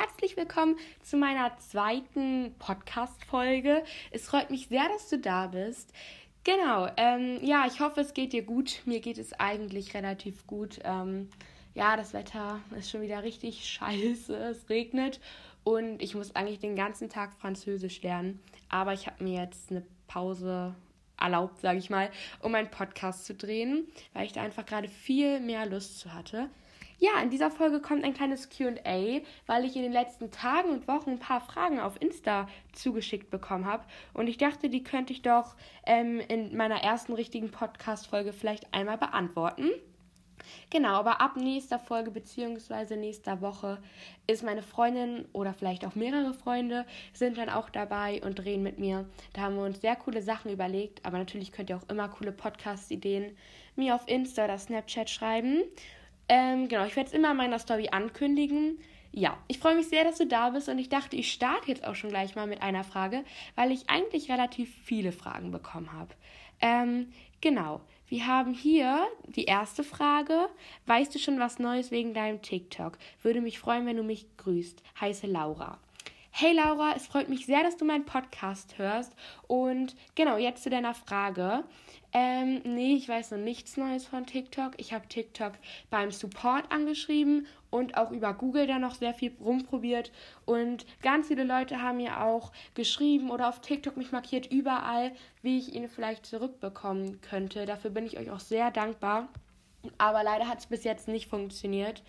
herzlich 0.00 0.34
willkommen 0.34 0.76
zu 1.02 1.18
meiner 1.18 1.54
zweiten 1.58 2.54
Podcast-Folge. 2.58 3.84
Es 4.10 4.26
freut 4.26 4.50
mich 4.50 4.68
sehr, 4.68 4.88
dass 4.88 5.10
du 5.10 5.18
da 5.18 5.48
bist. 5.48 5.92
Genau, 6.42 6.88
ähm, 6.96 7.38
ja, 7.42 7.66
ich 7.66 7.80
hoffe, 7.80 8.00
es 8.00 8.14
geht 8.14 8.32
dir 8.32 8.42
gut. 8.42 8.80
Mir 8.86 9.00
geht 9.00 9.18
es 9.18 9.34
eigentlich 9.34 9.92
relativ 9.92 10.46
gut. 10.46 10.80
Ähm, 10.84 11.28
ja, 11.74 11.98
das 11.98 12.14
Wetter 12.14 12.60
ist 12.78 12.90
schon 12.90 13.02
wieder 13.02 13.22
richtig 13.24 13.66
scheiße. 13.68 14.34
Es 14.34 14.70
regnet 14.70 15.20
und 15.64 16.00
ich 16.00 16.14
muss 16.14 16.34
eigentlich 16.34 16.60
den 16.60 16.76
ganzen 16.76 17.10
Tag 17.10 17.34
Französisch 17.34 18.00
lernen. 18.00 18.40
Aber 18.70 18.94
ich 18.94 19.06
habe 19.06 19.22
mir 19.22 19.42
jetzt 19.42 19.70
eine 19.70 19.84
Pause 20.06 20.74
erlaubt, 21.20 21.60
sage 21.60 21.78
ich 21.78 21.90
mal, 21.90 22.10
um 22.40 22.54
einen 22.54 22.70
Podcast 22.70 23.26
zu 23.26 23.34
drehen, 23.34 23.86
weil 24.14 24.24
ich 24.24 24.32
da 24.32 24.40
einfach 24.40 24.64
gerade 24.64 24.88
viel 24.88 25.40
mehr 25.40 25.66
Lust 25.66 25.98
zu 25.98 26.14
hatte. 26.14 26.48
Ja, 27.02 27.18
in 27.22 27.30
dieser 27.30 27.50
Folge 27.50 27.80
kommt 27.80 28.04
ein 28.04 28.12
kleines 28.12 28.50
QA, 28.50 29.22
weil 29.46 29.64
ich 29.64 29.74
in 29.74 29.82
den 29.82 29.92
letzten 29.92 30.30
Tagen 30.30 30.68
und 30.68 30.86
Wochen 30.86 31.12
ein 31.12 31.18
paar 31.18 31.40
Fragen 31.40 31.80
auf 31.80 32.00
Insta 32.00 32.46
zugeschickt 32.74 33.30
bekommen 33.30 33.64
habe. 33.64 33.84
Und 34.12 34.28
ich 34.28 34.36
dachte, 34.36 34.68
die 34.68 34.84
könnte 34.84 35.14
ich 35.14 35.22
doch 35.22 35.56
ähm, 35.86 36.20
in 36.20 36.54
meiner 36.54 36.82
ersten 36.82 37.14
richtigen 37.14 37.50
Podcast-Folge 37.50 38.34
vielleicht 38.34 38.74
einmal 38.74 38.98
beantworten. 38.98 39.70
Genau, 40.68 40.90
aber 40.90 41.22
ab 41.22 41.36
nächster 41.36 41.78
Folge 41.78 42.10
bzw. 42.10 42.96
nächster 42.96 43.40
Woche 43.40 43.78
ist 44.26 44.42
meine 44.42 44.62
Freundin 44.62 45.24
oder 45.32 45.54
vielleicht 45.54 45.86
auch 45.86 45.94
mehrere 45.94 46.34
Freunde 46.34 46.84
sind 47.14 47.38
dann 47.38 47.48
auch 47.48 47.70
dabei 47.70 48.20
und 48.22 48.38
drehen 48.38 48.62
mit 48.62 48.78
mir. 48.78 49.06
Da 49.32 49.42
haben 49.42 49.56
wir 49.56 49.64
uns 49.64 49.80
sehr 49.80 49.96
coole 49.96 50.20
Sachen 50.20 50.52
überlegt, 50.52 51.04
aber 51.06 51.16
natürlich 51.16 51.50
könnt 51.50 51.70
ihr 51.70 51.78
auch 51.78 51.88
immer 51.88 52.08
coole 52.08 52.32
Podcast-Ideen 52.32 53.36
mir 53.76 53.94
auf 53.94 54.06
Insta 54.06 54.44
oder 54.44 54.58
Snapchat 54.58 55.08
schreiben. 55.08 55.62
Ähm, 56.30 56.68
genau, 56.68 56.84
ich 56.86 56.94
werde 56.94 57.08
es 57.08 57.12
immer 57.12 57.32
in 57.32 57.36
meiner 57.36 57.58
Story 57.58 57.88
ankündigen. 57.90 58.78
Ja, 59.10 59.36
ich 59.48 59.58
freue 59.58 59.74
mich 59.74 59.88
sehr, 59.88 60.04
dass 60.04 60.18
du 60.18 60.28
da 60.28 60.50
bist 60.50 60.68
und 60.68 60.78
ich 60.78 60.88
dachte, 60.88 61.16
ich 61.16 61.32
starte 61.32 61.66
jetzt 61.66 61.84
auch 61.84 61.96
schon 61.96 62.10
gleich 62.10 62.36
mal 62.36 62.46
mit 62.46 62.62
einer 62.62 62.84
Frage, 62.84 63.24
weil 63.56 63.72
ich 63.72 63.90
eigentlich 63.90 64.30
relativ 64.30 64.72
viele 64.84 65.10
Fragen 65.10 65.50
bekommen 65.50 65.92
habe. 65.92 66.14
Ähm, 66.60 67.12
genau, 67.40 67.80
wir 68.06 68.28
haben 68.28 68.54
hier 68.54 69.08
die 69.26 69.46
erste 69.46 69.82
Frage. 69.82 70.48
Weißt 70.86 71.12
du 71.12 71.18
schon 71.18 71.40
was 71.40 71.58
Neues 71.58 71.90
wegen 71.90 72.14
deinem 72.14 72.42
TikTok? 72.42 72.96
Würde 73.22 73.40
mich 73.40 73.58
freuen, 73.58 73.84
wenn 73.86 73.96
du 73.96 74.04
mich 74.04 74.26
grüßt. 74.36 74.84
Heiße 75.00 75.26
Laura. 75.26 75.80
Hey 76.32 76.54
Laura, 76.54 76.94
es 76.94 77.06
freut 77.06 77.28
mich 77.28 77.44
sehr, 77.44 77.62
dass 77.64 77.76
du 77.76 77.84
meinen 77.84 78.06
Podcast 78.06 78.78
hörst. 78.78 79.14
Und 79.46 79.96
genau, 80.14 80.38
jetzt 80.38 80.62
zu 80.62 80.70
deiner 80.70 80.94
Frage. 80.94 81.64
Ähm, 82.12 82.62
nee, 82.64 82.94
ich 82.94 83.08
weiß 83.08 83.32
noch 83.32 83.38
nichts 83.38 83.76
Neues 83.76 84.06
von 84.06 84.26
TikTok. 84.26 84.72
Ich 84.78 84.92
habe 84.92 85.06
TikTok 85.08 85.52
beim 85.90 86.12
Support 86.12 86.70
angeschrieben 86.70 87.46
und 87.68 87.96
auch 87.96 88.10
über 88.10 88.32
Google 88.32 88.66
da 88.66 88.78
noch 88.78 88.94
sehr 88.94 89.12
viel 89.12 89.32
rumprobiert. 89.40 90.12
Und 90.46 90.86
ganz 91.02 91.26
viele 91.28 91.44
Leute 91.44 91.82
haben 91.82 91.98
mir 91.98 92.22
auch 92.22 92.52
geschrieben 92.74 93.30
oder 93.30 93.48
auf 93.48 93.60
TikTok 93.60 93.96
mich 93.96 94.12
markiert, 94.12 94.50
überall, 94.50 95.12
wie 95.42 95.58
ich 95.58 95.74
ihn 95.74 95.88
vielleicht 95.88 96.24
zurückbekommen 96.24 97.20
könnte. 97.20 97.66
Dafür 97.66 97.90
bin 97.90 98.06
ich 98.06 98.18
euch 98.18 98.30
auch 98.30 98.40
sehr 98.40 98.70
dankbar. 98.70 99.28
Aber 99.98 100.22
leider 100.22 100.48
hat 100.48 100.60
es 100.60 100.66
bis 100.66 100.84
jetzt 100.84 101.08
nicht 101.08 101.28
funktioniert. 101.28 102.02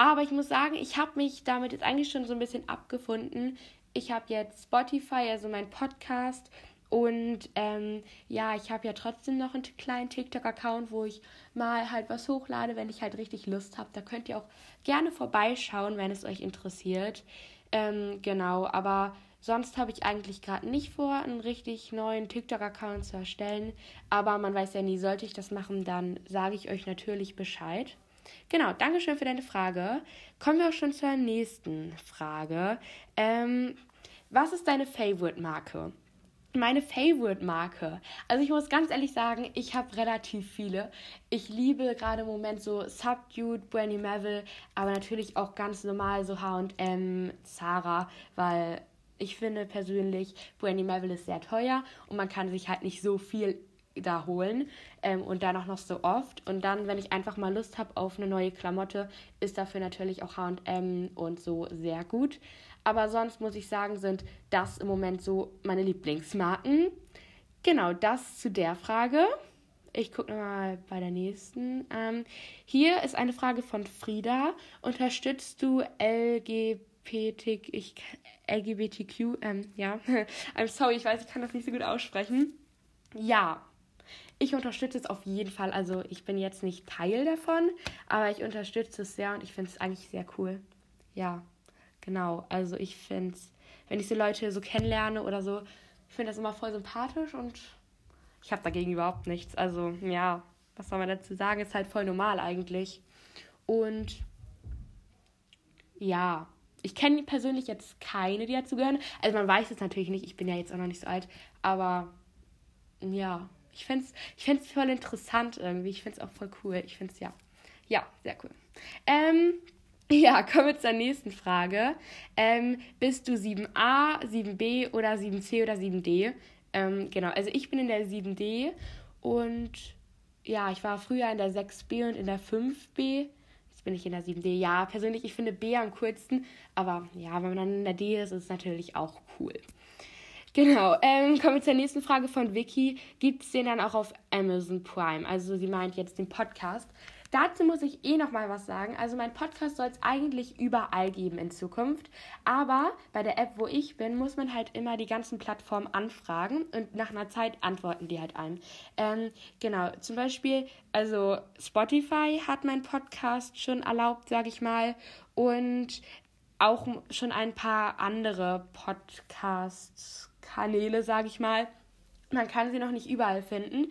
Aber 0.00 0.22
ich 0.22 0.30
muss 0.30 0.48
sagen, 0.48 0.76
ich 0.76 0.96
habe 0.96 1.10
mich 1.16 1.44
damit 1.44 1.72
jetzt 1.72 1.84
eigentlich 1.84 2.10
schon 2.10 2.24
so 2.24 2.32
ein 2.32 2.38
bisschen 2.38 2.66
abgefunden. 2.70 3.58
Ich 3.92 4.10
habe 4.10 4.24
jetzt 4.28 4.62
Spotify, 4.62 5.28
also 5.28 5.46
mein 5.46 5.68
Podcast. 5.68 6.50
Und 6.88 7.50
ähm, 7.54 8.02
ja, 8.26 8.56
ich 8.56 8.70
habe 8.70 8.86
ja 8.86 8.94
trotzdem 8.94 9.36
noch 9.36 9.52
einen 9.52 9.62
kleinen 9.76 10.08
TikTok-Account, 10.08 10.90
wo 10.90 11.04
ich 11.04 11.20
mal 11.52 11.90
halt 11.90 12.08
was 12.08 12.30
hochlade, 12.30 12.76
wenn 12.76 12.88
ich 12.88 13.02
halt 13.02 13.18
richtig 13.18 13.46
Lust 13.46 13.76
habe. 13.76 13.90
Da 13.92 14.00
könnt 14.00 14.30
ihr 14.30 14.38
auch 14.38 14.48
gerne 14.84 15.12
vorbeischauen, 15.12 15.98
wenn 15.98 16.10
es 16.10 16.24
euch 16.24 16.40
interessiert. 16.40 17.22
Ähm, 17.70 18.22
genau, 18.22 18.66
aber 18.68 19.14
sonst 19.42 19.76
habe 19.76 19.90
ich 19.90 20.02
eigentlich 20.02 20.40
gerade 20.40 20.66
nicht 20.66 20.94
vor, 20.94 21.12
einen 21.12 21.40
richtig 21.40 21.92
neuen 21.92 22.26
TikTok-Account 22.30 23.04
zu 23.04 23.18
erstellen. 23.18 23.74
Aber 24.08 24.38
man 24.38 24.54
weiß 24.54 24.72
ja 24.72 24.80
nie, 24.80 24.96
sollte 24.96 25.26
ich 25.26 25.34
das 25.34 25.50
machen, 25.50 25.84
dann 25.84 26.18
sage 26.26 26.54
ich 26.54 26.70
euch 26.70 26.86
natürlich 26.86 27.36
Bescheid. 27.36 27.98
Genau, 28.48 28.72
Dankeschön 28.72 29.16
für 29.16 29.24
deine 29.24 29.42
Frage. 29.42 30.02
Kommen 30.38 30.58
wir 30.58 30.68
auch 30.68 30.72
schon 30.72 30.92
zur 30.92 31.16
nächsten 31.16 31.92
Frage. 32.04 32.78
Ähm, 33.16 33.76
was 34.30 34.52
ist 34.52 34.66
deine 34.66 34.86
Favorite-Marke? 34.86 35.92
Meine 36.56 36.82
Favorite-Marke. 36.82 38.00
Also 38.26 38.42
ich 38.42 38.50
muss 38.50 38.68
ganz 38.68 38.90
ehrlich 38.90 39.12
sagen, 39.12 39.50
ich 39.54 39.74
habe 39.74 39.96
relativ 39.96 40.50
viele. 40.50 40.90
Ich 41.30 41.48
liebe 41.48 41.94
gerade 41.94 42.22
im 42.22 42.28
Moment 42.28 42.60
so 42.60 42.88
Subdued, 42.88 43.70
Brandy 43.70 43.98
Melville, 43.98 44.44
aber 44.74 44.90
natürlich 44.90 45.36
auch 45.36 45.54
ganz 45.54 45.84
normal 45.84 46.24
so 46.24 46.40
H&M, 46.40 47.32
Zara, 47.44 48.10
weil 48.34 48.80
ich 49.18 49.36
finde 49.36 49.66
persönlich, 49.66 50.34
Brandy 50.58 50.82
Melville 50.82 51.14
ist 51.14 51.26
sehr 51.26 51.40
teuer 51.40 51.84
und 52.08 52.16
man 52.16 52.28
kann 52.28 52.48
sich 52.48 52.68
halt 52.68 52.82
nicht 52.82 53.02
so 53.02 53.18
viel 53.18 53.60
da 53.94 54.26
holen 54.26 54.68
ähm, 55.02 55.22
und 55.22 55.42
dann 55.42 55.56
auch 55.56 55.66
noch 55.66 55.78
so 55.78 56.02
oft. 56.02 56.48
Und 56.48 56.62
dann, 56.62 56.86
wenn 56.86 56.98
ich 56.98 57.12
einfach 57.12 57.36
mal 57.36 57.52
Lust 57.52 57.78
habe 57.78 57.96
auf 57.96 58.18
eine 58.18 58.26
neue 58.26 58.50
Klamotte, 58.50 59.08
ist 59.40 59.58
dafür 59.58 59.80
natürlich 59.80 60.22
auch 60.22 60.36
HM 60.36 61.10
und 61.14 61.40
so 61.40 61.66
sehr 61.70 62.04
gut. 62.04 62.38
Aber 62.84 63.08
sonst 63.08 63.40
muss 63.40 63.54
ich 63.54 63.68
sagen, 63.68 63.96
sind 63.96 64.24
das 64.48 64.78
im 64.78 64.86
Moment 64.86 65.22
so 65.22 65.52
meine 65.64 65.82
Lieblingsmarken. 65.82 66.88
Genau, 67.62 67.92
das 67.92 68.38
zu 68.38 68.50
der 68.50 68.74
Frage. 68.74 69.26
Ich 69.92 70.12
gucke 70.12 70.32
mal 70.32 70.78
bei 70.88 71.00
der 71.00 71.10
nächsten. 71.10 71.84
Ähm, 71.94 72.24
hier 72.64 73.02
ist 73.02 73.16
eine 73.16 73.32
Frage 73.32 73.62
von 73.62 73.84
Frieda. 73.84 74.54
Unterstützt 74.82 75.62
du 75.62 75.82
LGBT, 76.00 77.68
ich, 77.72 77.94
LGBTQ? 78.48 79.38
Ähm, 79.42 79.72
ja, 79.76 79.98
I'm 80.56 80.68
sorry, 80.68 80.94
ich 80.94 81.04
weiß, 81.04 81.22
ich 81.22 81.26
kann 81.26 81.42
das 81.42 81.52
nicht 81.52 81.66
so 81.66 81.72
gut 81.72 81.82
aussprechen. 81.82 82.54
Ja, 83.14 83.60
ich 84.38 84.54
unterstütze 84.54 84.98
es 84.98 85.06
auf 85.06 85.24
jeden 85.26 85.50
Fall. 85.50 85.70
Also 85.70 86.02
ich 86.08 86.24
bin 86.24 86.38
jetzt 86.38 86.62
nicht 86.62 86.86
Teil 86.86 87.24
davon, 87.24 87.70
aber 88.08 88.30
ich 88.30 88.42
unterstütze 88.42 89.02
es 89.02 89.16
sehr 89.16 89.34
und 89.34 89.42
ich 89.42 89.52
finde 89.52 89.70
es 89.70 89.80
eigentlich 89.80 90.08
sehr 90.08 90.24
cool. 90.38 90.60
Ja, 91.14 91.42
genau. 92.00 92.46
Also 92.48 92.76
ich 92.76 92.96
finde 92.96 93.34
es, 93.34 93.50
wenn 93.88 94.00
ich 94.00 94.08
so 94.08 94.14
Leute 94.14 94.50
so 94.52 94.60
kennenlerne 94.60 95.22
oder 95.22 95.42
so, 95.42 95.60
ich 96.08 96.14
finde 96.14 96.30
das 96.30 96.38
immer 96.38 96.52
voll 96.52 96.72
sympathisch 96.72 97.34
und 97.34 97.60
ich 98.42 98.52
habe 98.52 98.62
dagegen 98.62 98.92
überhaupt 98.92 99.26
nichts. 99.26 99.54
Also 99.54 99.90
ja, 100.02 100.42
was 100.76 100.88
soll 100.88 100.98
man 100.98 101.08
dazu 101.08 101.34
sagen? 101.34 101.60
Ist 101.60 101.74
halt 101.74 101.86
voll 101.86 102.04
normal 102.04 102.40
eigentlich. 102.40 103.02
Und 103.66 104.22
ja, 105.98 106.48
ich 106.82 106.94
kenne 106.94 107.22
persönlich 107.22 107.66
jetzt 107.66 108.00
keine, 108.00 108.46
die 108.46 108.54
dazu 108.54 108.76
gehören. 108.76 108.98
Also 109.20 109.36
man 109.36 109.46
weiß 109.46 109.70
es 109.70 109.80
natürlich 109.80 110.08
nicht, 110.08 110.24
ich 110.24 110.36
bin 110.36 110.48
ja 110.48 110.56
jetzt 110.56 110.72
auch 110.72 110.78
noch 110.78 110.86
nicht 110.86 111.00
so 111.00 111.06
alt, 111.06 111.28
aber 111.62 112.08
ja, 113.00 113.48
ich 113.72 113.84
fände 113.84 114.04
es 114.04 114.14
ich 114.36 114.44
find's 114.44 114.70
voll 114.70 114.90
interessant 114.90 115.58
irgendwie. 115.58 115.90
Ich 115.90 116.02
finde 116.02 116.18
es 116.18 116.24
auch 116.24 116.32
voll 116.32 116.50
cool. 116.64 116.82
Ich 116.84 116.96
finde 116.96 117.12
es 117.12 117.20
ja. 117.20 117.32
Ja, 117.88 118.06
sehr 118.22 118.36
cool. 118.42 118.50
Ähm, 119.06 119.54
ja, 120.10 120.42
kommen 120.42 120.66
wir 120.66 120.78
zur 120.78 120.92
nächsten 120.92 121.32
Frage. 121.32 121.94
Ähm, 122.36 122.80
bist 122.98 123.28
du 123.28 123.32
7a, 123.32 124.24
7b 124.24 124.92
oder 124.92 125.14
7c 125.14 125.62
oder 125.62 125.74
7d? 125.74 126.32
Ähm, 126.72 127.10
genau, 127.10 127.30
also 127.30 127.50
ich 127.52 127.70
bin 127.70 127.80
in 127.80 127.88
der 127.88 128.06
7d 128.06 128.72
und 129.20 129.72
ja, 130.44 130.70
ich 130.70 130.82
war 130.84 130.98
früher 130.98 131.30
in 131.30 131.38
der 131.38 131.52
6b 131.52 132.08
und 132.08 132.16
in 132.16 132.26
der 132.26 132.40
5b. 132.40 133.28
Jetzt 133.70 133.84
bin 133.84 133.94
ich 133.94 134.06
in 134.06 134.12
der 134.12 134.24
7d. 134.24 134.58
Ja, 134.58 134.84
persönlich, 134.86 135.24
ich 135.24 135.34
finde 135.34 135.52
B 135.52 135.76
am 135.76 135.92
coolsten, 135.92 136.44
aber 136.74 137.08
ja, 137.14 137.34
wenn 137.36 137.54
man 137.54 137.56
dann 137.56 137.74
in 137.74 137.84
der 137.84 137.94
D 137.94 138.20
ist, 138.20 138.32
ist 138.32 138.44
es 138.44 138.48
natürlich 138.48 138.96
auch 138.96 139.20
cool. 139.38 139.54
Genau, 140.52 140.96
ähm, 141.00 141.38
kommen 141.38 141.56
wir 141.56 141.62
zur 141.62 141.74
nächsten 141.74 142.02
Frage 142.02 142.26
von 142.26 142.54
Vicky. 142.54 142.98
Gibt 143.20 143.44
es 143.44 143.52
den 143.52 143.66
dann 143.66 143.80
auch 143.80 143.94
auf 143.94 144.12
Amazon 144.32 144.82
Prime? 144.82 145.28
Also 145.28 145.56
sie 145.56 145.68
meint 145.68 145.94
jetzt 145.94 146.18
den 146.18 146.28
Podcast. 146.28 146.90
Dazu 147.30 147.62
muss 147.62 147.82
ich 147.82 148.04
eh 148.04 148.16
noch 148.16 148.32
mal 148.32 148.48
was 148.48 148.66
sagen. 148.66 148.96
Also 148.96 149.16
mein 149.16 149.32
Podcast 149.32 149.76
soll 149.76 149.86
es 149.86 150.02
eigentlich 150.02 150.58
überall 150.58 151.12
geben 151.12 151.38
in 151.38 151.52
Zukunft. 151.52 152.10
Aber 152.44 152.90
bei 153.12 153.22
der 153.22 153.38
App, 153.38 153.52
wo 153.58 153.68
ich 153.68 153.96
bin, 153.96 154.16
muss 154.16 154.36
man 154.36 154.52
halt 154.52 154.70
immer 154.72 154.96
die 154.96 155.06
ganzen 155.06 155.38
Plattformen 155.38 155.86
anfragen 155.86 156.62
und 156.74 156.96
nach 156.96 157.10
einer 157.10 157.28
Zeit 157.28 157.56
antworten 157.60 158.08
die 158.08 158.20
halt 158.20 158.34
ein. 158.34 158.60
Ähm, 158.96 159.30
genau, 159.60 159.92
zum 160.00 160.16
Beispiel, 160.16 160.66
also 160.90 161.38
Spotify 161.60 162.40
hat 162.44 162.64
mein 162.64 162.82
Podcast 162.82 163.56
schon 163.56 163.84
erlaubt, 163.84 164.28
sage 164.28 164.48
ich 164.48 164.60
mal. 164.60 164.96
Und 165.36 166.02
auch 166.58 166.88
schon 167.10 167.30
ein 167.30 167.54
paar 167.54 168.00
andere 168.00 168.66
Podcasts 168.72 170.29
Kanäle, 170.54 171.02
sage 171.02 171.28
ich 171.28 171.40
mal. 171.40 171.68
Man 172.32 172.48
kann 172.48 172.70
sie 172.70 172.78
noch 172.78 172.90
nicht 172.90 173.08
überall 173.08 173.42
finden. 173.42 173.90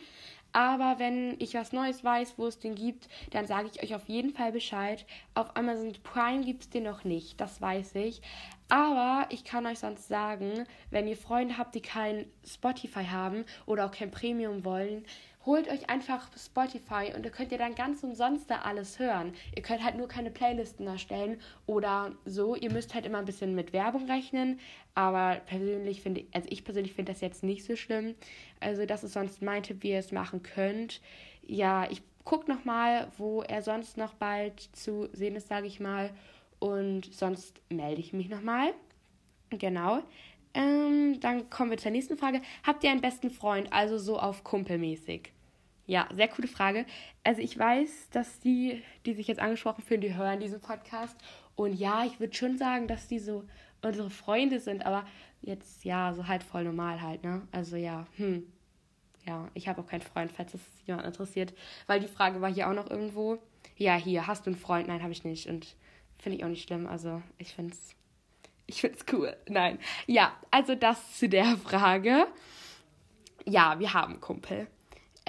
Aber 0.51 0.97
wenn 0.97 1.35
ich 1.39 1.53
was 1.53 1.73
Neues 1.73 2.03
weiß, 2.03 2.33
wo 2.37 2.47
es 2.47 2.57
den 2.57 2.73
gibt, 2.73 3.07
dann 3.31 3.45
sage 3.45 3.69
ich 3.71 3.83
euch 3.83 3.93
auf 3.93 4.07
jeden 4.09 4.31
Fall 4.31 4.51
Bescheid. 4.51 5.05
Auf 5.35 5.55
Amazon 5.55 5.93
Prime 6.03 6.43
gibt 6.43 6.63
es 6.63 6.69
den 6.69 6.83
noch 6.83 7.03
nicht, 7.03 7.39
das 7.39 7.61
weiß 7.61 7.95
ich. 7.95 8.21
Aber 8.67 9.27
ich 9.29 9.43
kann 9.43 9.65
euch 9.67 9.79
sonst 9.79 10.07
sagen, 10.07 10.65
wenn 10.89 11.07
ihr 11.07 11.17
Freunde 11.17 11.57
habt, 11.57 11.75
die 11.75 11.81
kein 11.81 12.25
Spotify 12.45 13.05
haben 13.05 13.45
oder 13.67 13.85
auch 13.85 13.91
kein 13.91 14.11
Premium 14.11 14.65
wollen, 14.65 15.05
holt 15.49 15.67
euch 15.67 15.89
einfach 15.89 16.29
Spotify 16.37 17.11
und 17.15 17.25
ihr 17.25 17.31
könnt 17.31 17.51
ihr 17.51 17.57
dann 17.57 17.73
ganz 17.73 18.03
umsonst 18.03 18.51
da 18.51 18.59
alles 18.59 18.99
hören. 18.99 19.33
Ihr 19.55 19.63
könnt 19.63 19.83
halt 19.83 19.97
nur 19.97 20.07
keine 20.07 20.29
Playlisten 20.29 20.85
erstellen 20.85 21.41
oder 21.65 22.11
so. 22.23 22.55
Ihr 22.55 22.71
müsst 22.71 22.93
halt 22.93 23.03
immer 23.07 23.17
ein 23.17 23.25
bisschen 23.25 23.55
mit 23.55 23.73
Werbung 23.73 24.05
rechnen. 24.05 24.59
Aber 24.93 25.41
persönlich 25.47 26.03
finde 26.03 26.21
ich, 26.21 26.27
also 26.33 26.47
ich 26.51 26.63
persönlich 26.63 26.93
finde 26.93 27.11
das 27.11 27.21
jetzt 27.21 27.41
nicht 27.43 27.65
so 27.65 27.75
schlimm. 27.75 28.13
Also 28.59 28.85
das 28.85 29.03
ist 29.03 29.13
sonst 29.13 29.41
mein 29.41 29.63
Tipp, 29.63 29.81
wie 29.81 29.89
ihr 29.89 29.97
es 29.97 30.11
machen 30.11 30.43
könnt. 30.43 31.01
Ja, 31.47 31.89
ich 31.89 32.03
gucke 32.25 32.51
nochmal, 32.51 33.07
wo 33.17 33.41
er 33.41 33.63
sonst 33.63 33.97
noch 33.97 34.13
bald 34.13 34.59
zu 34.73 35.09
sehen 35.13 35.35
ist, 35.35 35.47
sage 35.47 35.65
ich 35.65 35.79
mal. 35.79 36.11
Und 36.59 37.11
sonst 37.11 37.59
melde 37.69 38.01
ich 38.01 38.13
mich 38.13 38.29
nochmal. 38.29 38.71
Genau. 39.49 40.03
Ähm, 40.53 41.19
dann 41.21 41.49
kommen 41.49 41.71
wir 41.71 41.79
zur 41.79 41.89
nächsten 41.89 42.17
Frage. 42.17 42.41
Habt 42.63 42.83
ihr 42.83 42.91
einen 42.91 43.01
besten 43.01 43.31
Freund, 43.31 43.73
also 43.73 43.97
so 43.97 44.19
auf 44.19 44.43
Kumpelmäßig? 44.43 45.31
Ja, 45.89 46.07
sehr 46.13 46.27
coole 46.27 46.47
Frage. 46.47 46.85
Also 47.23 47.41
ich 47.41 47.57
weiß, 47.57 48.11
dass 48.11 48.39
die, 48.39 48.83
die 49.07 49.15
sich 49.15 49.27
jetzt 49.27 49.39
angesprochen 49.39 49.83
fühlen, 49.83 50.01
die 50.01 50.13
hören 50.13 50.39
diesen 50.39 50.61
Podcast. 50.61 51.17
Und 51.55 51.73
ja, 51.73 52.05
ich 52.05 52.19
würde 52.19 52.35
schon 52.35 52.59
sagen, 52.59 52.87
dass 52.87 53.07
die 53.07 53.17
so 53.17 53.43
unsere 53.81 54.11
Freunde 54.11 54.59
sind, 54.59 54.85
aber 54.85 55.03
jetzt 55.41 55.83
ja, 55.85 56.13
so 56.13 56.27
halt 56.27 56.43
voll 56.43 56.63
normal 56.63 57.01
halt, 57.01 57.23
ne? 57.23 57.41
Also 57.51 57.75
ja, 57.75 58.05
hm. 58.17 58.45
Ja, 59.25 59.49
ich 59.55 59.67
habe 59.67 59.81
auch 59.81 59.87
keinen 59.87 60.03
Freund, 60.03 60.31
falls 60.31 60.51
das 60.51 60.61
jemand 60.85 61.07
interessiert. 61.07 61.55
Weil 61.87 61.99
die 61.99 62.07
Frage 62.07 62.39
war 62.39 62.53
hier 62.53 62.69
auch 62.69 62.75
noch 62.75 62.89
irgendwo. 62.89 63.39
Ja, 63.75 63.95
hier, 63.95 64.27
hast 64.27 64.45
du 64.45 64.51
einen 64.51 64.59
Freund? 64.59 64.87
Nein, 64.87 65.01
habe 65.01 65.11
ich 65.11 65.23
nicht. 65.23 65.47
Und 65.47 65.75
finde 66.19 66.37
ich 66.37 66.43
auch 66.43 66.49
nicht 66.49 66.67
schlimm. 66.67 66.85
Also 66.85 67.23
ich 67.39 67.53
finde 67.55 67.73
es 67.73 67.95
ich 68.67 68.81
find's 68.81 69.03
cool. 69.11 69.35
Nein. 69.47 69.79
Ja, 70.05 70.33
also 70.51 70.75
das 70.75 71.17
zu 71.17 71.27
der 71.27 71.57
Frage. 71.57 72.27
Ja, 73.45 73.79
wir 73.79 73.95
haben 73.95 74.21
Kumpel. 74.21 74.67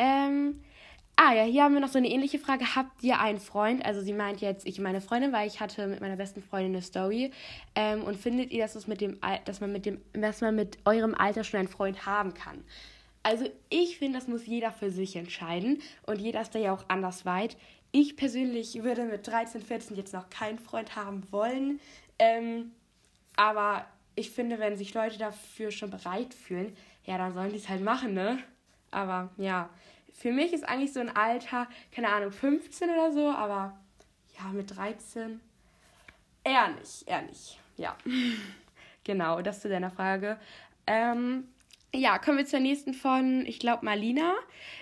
Ähm, 0.01 0.59
ah 1.15 1.35
ja, 1.35 1.43
hier 1.43 1.65
haben 1.65 1.75
wir 1.75 1.81
noch 1.81 1.89
so 1.89 1.99
eine 1.99 2.09
ähnliche 2.09 2.39
Frage. 2.39 2.75
Habt 2.75 3.03
ihr 3.03 3.21
einen 3.21 3.39
Freund? 3.39 3.85
Also 3.85 4.01
sie 4.01 4.15
meint 4.15 4.41
jetzt, 4.41 4.67
ich 4.67 4.81
meine 4.81 5.03
Freundin, 5.03 5.31
weil 5.31 5.47
ich 5.47 5.61
hatte 5.61 5.87
mit 5.87 6.01
meiner 6.01 6.17
besten 6.17 6.43
Freundin 6.43 6.73
eine 6.73 6.83
Story. 6.83 7.33
Ähm, 7.75 8.03
und 8.05 8.17
findet 8.17 8.51
ihr, 8.51 8.63
dass, 8.63 8.75
es 8.75 8.87
mit 8.87 9.03
dem, 9.03 9.19
dass, 9.45 9.61
man 9.61 9.73
mit 9.73 9.85
dem, 9.85 10.01
dass 10.15 10.41
man 10.41 10.57
mit 10.57 10.79
eurem 10.87 11.15
Alter 11.15 11.45
schon 11.45 11.61
einen 11.61 11.69
Freund 11.69 12.07
haben 12.07 12.33
kann? 12.33 12.65
Also 13.23 13.45
ich 13.69 13.99
finde, 13.99 14.19
das 14.19 14.27
muss 14.27 14.47
jeder 14.47 14.73
für 14.73 14.91
sich 14.91 15.17
entscheiden. 15.17 15.83
Und 16.07 16.19
jeder 16.19 16.41
ist 16.41 16.55
da 16.55 16.59
ja 16.59 16.73
auch 16.73 16.87
anders 16.89 17.27
weit. 17.27 17.59
Ich 17.93 18.17
persönlich 18.17 18.83
würde 18.83 19.05
mit 19.05 19.27
13, 19.27 19.61
14 19.61 19.97
jetzt 19.99 20.15
noch 20.15 20.31
keinen 20.31 20.59
Freund 20.59 20.97
haben 20.97 21.31
wollen. 21.31 21.79
Ähm, 22.19 22.71
aber 23.37 23.85
ich 24.15 24.31
finde, 24.31 24.59
wenn 24.59 24.79
sich 24.79 24.95
Leute 24.95 25.19
dafür 25.19 25.71
schon 25.71 25.91
bereit 25.91 26.33
fühlen, 26.33 26.75
ja, 27.05 27.19
dann 27.19 27.35
sollen 27.35 27.51
die 27.51 27.59
es 27.59 27.69
halt 27.69 27.83
machen, 27.83 28.15
ne? 28.15 28.39
Aber 28.91 29.31
ja, 29.37 29.71
für 30.13 30.33
mich 30.33 30.53
ist 30.53 30.69
eigentlich 30.69 30.93
so 30.93 31.01
ein 31.01 31.15
Alter, 31.15 31.69
keine 31.93 32.09
Ahnung, 32.09 32.33
15 32.33 32.91
oder 32.91 33.13
so, 33.13 33.29
aber 33.29 33.79
ja, 34.39 34.51
mit 34.53 34.77
13 34.77 35.41
eher 36.45 36.69
nicht, 36.69 37.07
eher 37.07 37.23
nicht. 37.23 37.59
Ja. 37.77 37.97
genau, 39.05 39.41
das 39.43 39.61
zu 39.61 39.69
deiner 39.69 39.91
Frage. 39.91 40.39
Ähm, 40.87 41.49
ja, 41.93 42.19
kommen 42.19 42.39
wir 42.39 42.47
zur 42.47 42.61
nächsten 42.61 42.95
von, 42.95 43.45
ich 43.47 43.59
glaube, 43.59 43.85
Malina. 43.85 44.35